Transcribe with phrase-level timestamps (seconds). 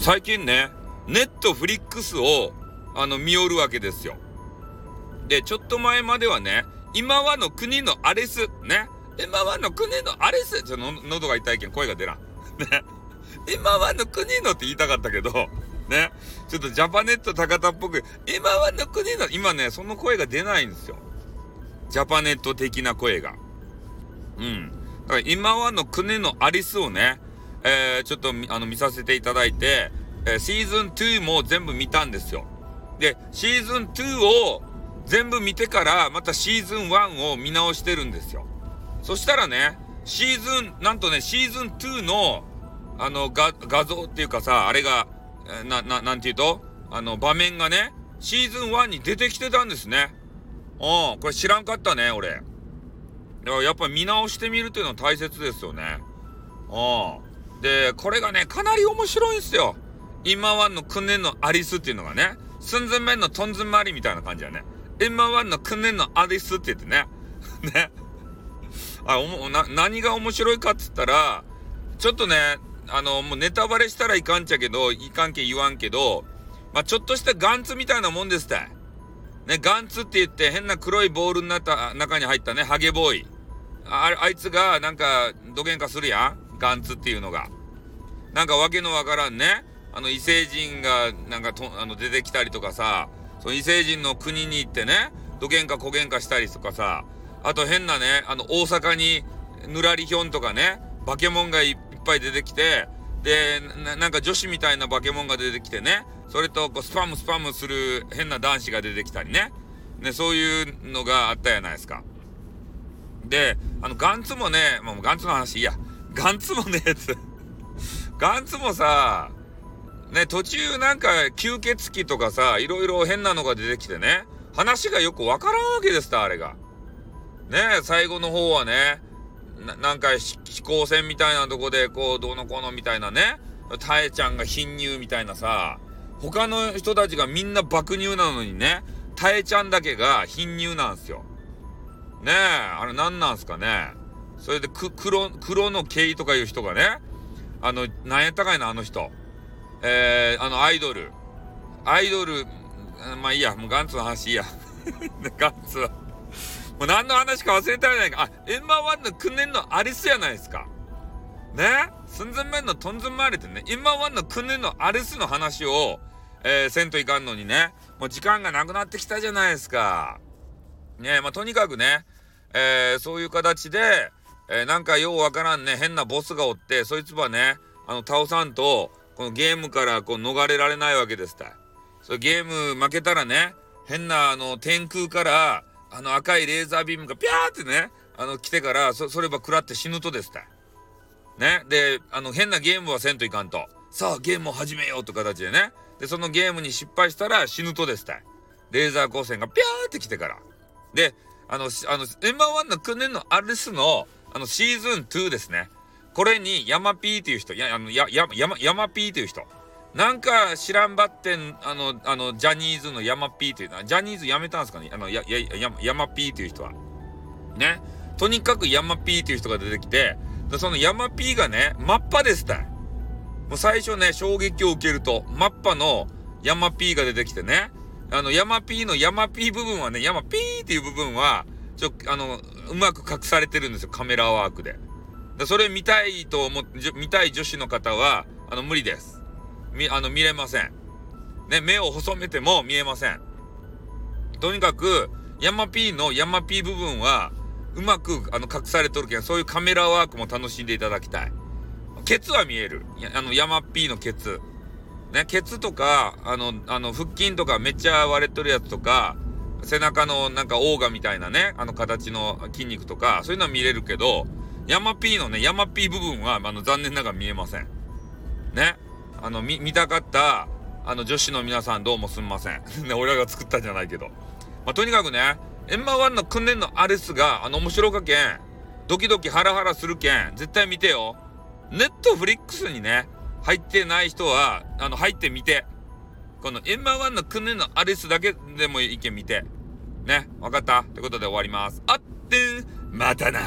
[0.00, 0.70] 最近ね、
[1.08, 2.54] ネットフリックスを、
[2.96, 4.16] あの、見よるわけですよ。
[5.28, 8.88] で、ちょっと前まではね、今はの国のアレス、ね。
[9.22, 12.16] 今はの国のアレス、ちょっと喉が痛いけん声が出らん。
[12.16, 12.82] ね。
[13.54, 15.32] 今はの国のって言いたかったけど、
[15.90, 16.10] ね。
[16.48, 20.96] ちょっとジャパネット高田っぽく、今はの国の、今ね、その声が出ないんですよ。
[21.90, 23.34] ジャパネット的な声が。
[24.38, 24.72] うん。
[25.02, 27.20] だから今はの国のアリスをね、
[27.64, 29.90] えー、ちょっとあの見させていただいて、
[30.26, 32.44] えー、シーズン2も全部見たんですよ。
[32.98, 34.62] で、シーズン2を
[35.06, 38.46] 全部見てからまたシーズン1を見直してるんですよ。
[39.02, 42.44] そしたらね、シーズン、なんとね、シーズン2の
[42.98, 45.06] あの画画像っていうかさ、あれが、
[45.64, 50.14] な、な、なんて言うと、あの場面がね、シーズン1に出てきてたんですね。
[50.80, 52.30] うん、これ知らんかったね、俺。
[52.30, 52.42] だか
[53.44, 55.98] らやっぱ見直してみるっていうのは大切ですよね。
[56.68, 57.29] うん。
[57.60, 59.76] で、これがね、かなり面白いんすよ。
[60.24, 64.64] 今ワンの訓練のアリスっていうのがね、寸前面のトンズンマリみたいな感じやね。
[65.00, 67.06] 今ワンの訓練のアリスって言ってね。
[67.62, 67.90] ね。
[69.06, 71.44] あ、おも、な、何が面白いかって言ったら、
[71.98, 76.24] ちょっとね、あの、もうネタバレしたらいかんちゃけど、いかんけ言わんけど、
[76.72, 78.56] まあ、ちょっとしたガンツみたいなもんですって。
[79.46, 83.26] ね、ガンツって言って変な黒いボールになった、中に入ったね、ハゲボーイ。
[83.86, 87.48] あ、あいつがなんか、どげんかするやんガンツっていうのが。
[88.32, 93.08] なんかわけのわからんね、あの異星人がなんかとあの出てきたりとかさ、
[93.40, 97.04] その異星人の国に行ってね、どげんかこげんかしたりとかさ、
[97.42, 99.24] あと変なね、あの大阪に
[99.68, 102.88] ぬらりひょんとかね、化け物がいっぱい出てきて、
[103.22, 109.52] でな、なんか女子みたいな化け物が出てきてね、それとこうスパムスパムする変な男子が出てきたりね、
[109.98, 112.02] ね、そういうのがあったやないですか。
[113.24, 115.72] で、あの、ガンツもね、もうガンツの話いいや。
[116.14, 116.82] ガンツもね、
[118.20, 119.30] ガンツもさ、
[120.12, 124.24] ね、途中なんか吸血鬼とかさ、いろいろ変なのが出てきてね、
[124.54, 126.54] 話がよくわからんわけですた、あれが。
[127.48, 129.00] ね、最後の方はね、
[129.66, 133.40] ななんか飛行船みたいなとこで、こう、どうのこうのみたいなね、
[133.78, 135.78] タエちゃんが貧乳みたいなさ、
[136.18, 138.82] 他の人たちがみんな爆乳なのにね、
[139.16, 141.24] タエちゃんだけが貧乳なんすよ。
[142.22, 142.34] ねえ、
[142.78, 143.94] あれ何なんすかね。
[144.36, 147.00] それで、く、黒、黒のイとかいう人がね、
[147.62, 149.10] あの、なんやったかいな、あの人。
[149.82, 151.12] えー、あの、アイドル。
[151.84, 152.46] アイドル、
[153.22, 154.44] まあいいや、もうガンツの話いいや。
[155.38, 155.88] ガンツは。
[155.88, 158.22] もう何の話か忘れたらないか。
[158.22, 160.66] あ、エンマワンの訓練のアリスやないですか。
[161.54, 161.90] ね？
[162.06, 166.00] 寸前面のトンズン回りってね、エンマワンの訓練のアリスの話を、
[166.42, 170.20] えー、せんといかんのにね、もう時間がなくなってきたじゃないですか。
[170.98, 171.20] ね？
[171.20, 172.06] まあとにかくね、
[172.54, 174.10] えー、そういう形で、
[174.50, 181.56] えー、なんかようわからんね、変なボスがおって、そいつはね、あの、倒さんと、このゲームからこう逃れられないわけですた
[182.02, 183.54] それゲーム負けたらね、
[183.86, 190.40] 変なあの、天空から、あの赤いレーザービームがピャーってね、あの、来てから、そ、それば食らって死ぬとですた
[191.38, 191.64] ね。
[191.68, 193.66] で、あの、変なゲームはせんといかんと。
[193.90, 195.72] さあ、ゲームを始めようって形でね。
[195.98, 198.20] で、そのゲームに失敗したら死ぬとですた
[198.70, 200.38] レーザー光線がピャーって来てから。
[200.94, 201.14] で、
[201.48, 205.70] あの、あの、円盤1の訓練のアルスの、あの、シーズン2ですね。
[206.14, 209.42] これに、ヤマピーっていう人、や、あの、や、や、ヤマ、ヤマピーっていう人。
[209.94, 214.90] なんか知らんばってん、あの、あの、ジャニーズのヤマピーっていうのは、ジャニーズ辞めたんですかね？
[214.92, 216.72] あの、や、や、や、ヤマピーっていう人は。
[217.56, 217.80] ね？
[218.16, 220.16] とにかくヤマピーっていう人が出てきて、
[220.58, 222.60] そのヤマピーがね、マッパですたい。
[223.48, 226.06] もう最初ね、衝撃を受けると、マッパの
[226.42, 227.70] ヤマピーが出てきてね、
[228.12, 234.78] あの、ヤマピーのヤマピー部分はね、ヤマピーっていう部分は、ちょ、あの、うまく隠されてるんですよ、カメラワークで。
[235.38, 239.20] でそれ見たいと思って、見たい女子の方は、あの、無理です。
[239.72, 240.72] み、あの、見れません。
[241.48, 243.20] ね、目を細めても見えません。
[244.40, 245.10] とにかく、
[245.40, 247.32] ヤマピーのヤマピー部分は、
[247.74, 251.32] うまく、あの、隠されとるけん、そういうカメラワークも楽しんでいただきたい。
[252.04, 252.84] ケツは見える。
[253.14, 254.40] あの、ヤマピーのケツ。
[255.12, 259.16] ね、ケツとか、あの、あの、腹筋とかめっちゃ割れとるやつとか、
[259.62, 264.26] 背中のなんかオーガみたいなね、あの形の筋肉とか、そういうのは見れるけど、
[264.66, 267.66] ヤマピーのね、ヤマピー部分は、あの、残念ながら見えません。
[268.54, 268.76] ね。
[269.22, 270.48] あの、見、見たかった、
[270.84, 272.62] あの、女子の皆さんどうもすんません。
[272.86, 274.08] ね、俺らが作ったんじゃないけど。
[274.08, 274.12] ま
[274.66, 278.40] あ、とにかくね、エンマワンの訓練のアレスが、あの、面白かけん、
[278.86, 281.16] ドキドキハラハラするけん、絶対見てよ。
[281.70, 283.08] ネットフリックスにね、
[283.42, 285.64] 入ってない人は、あの、入ってみて。
[286.40, 289.44] この M1 の訓練のアリスだけでも意見見て。
[290.04, 290.80] ね、わかった？
[290.80, 291.82] ってことで終わります。
[291.86, 293.40] あってまたな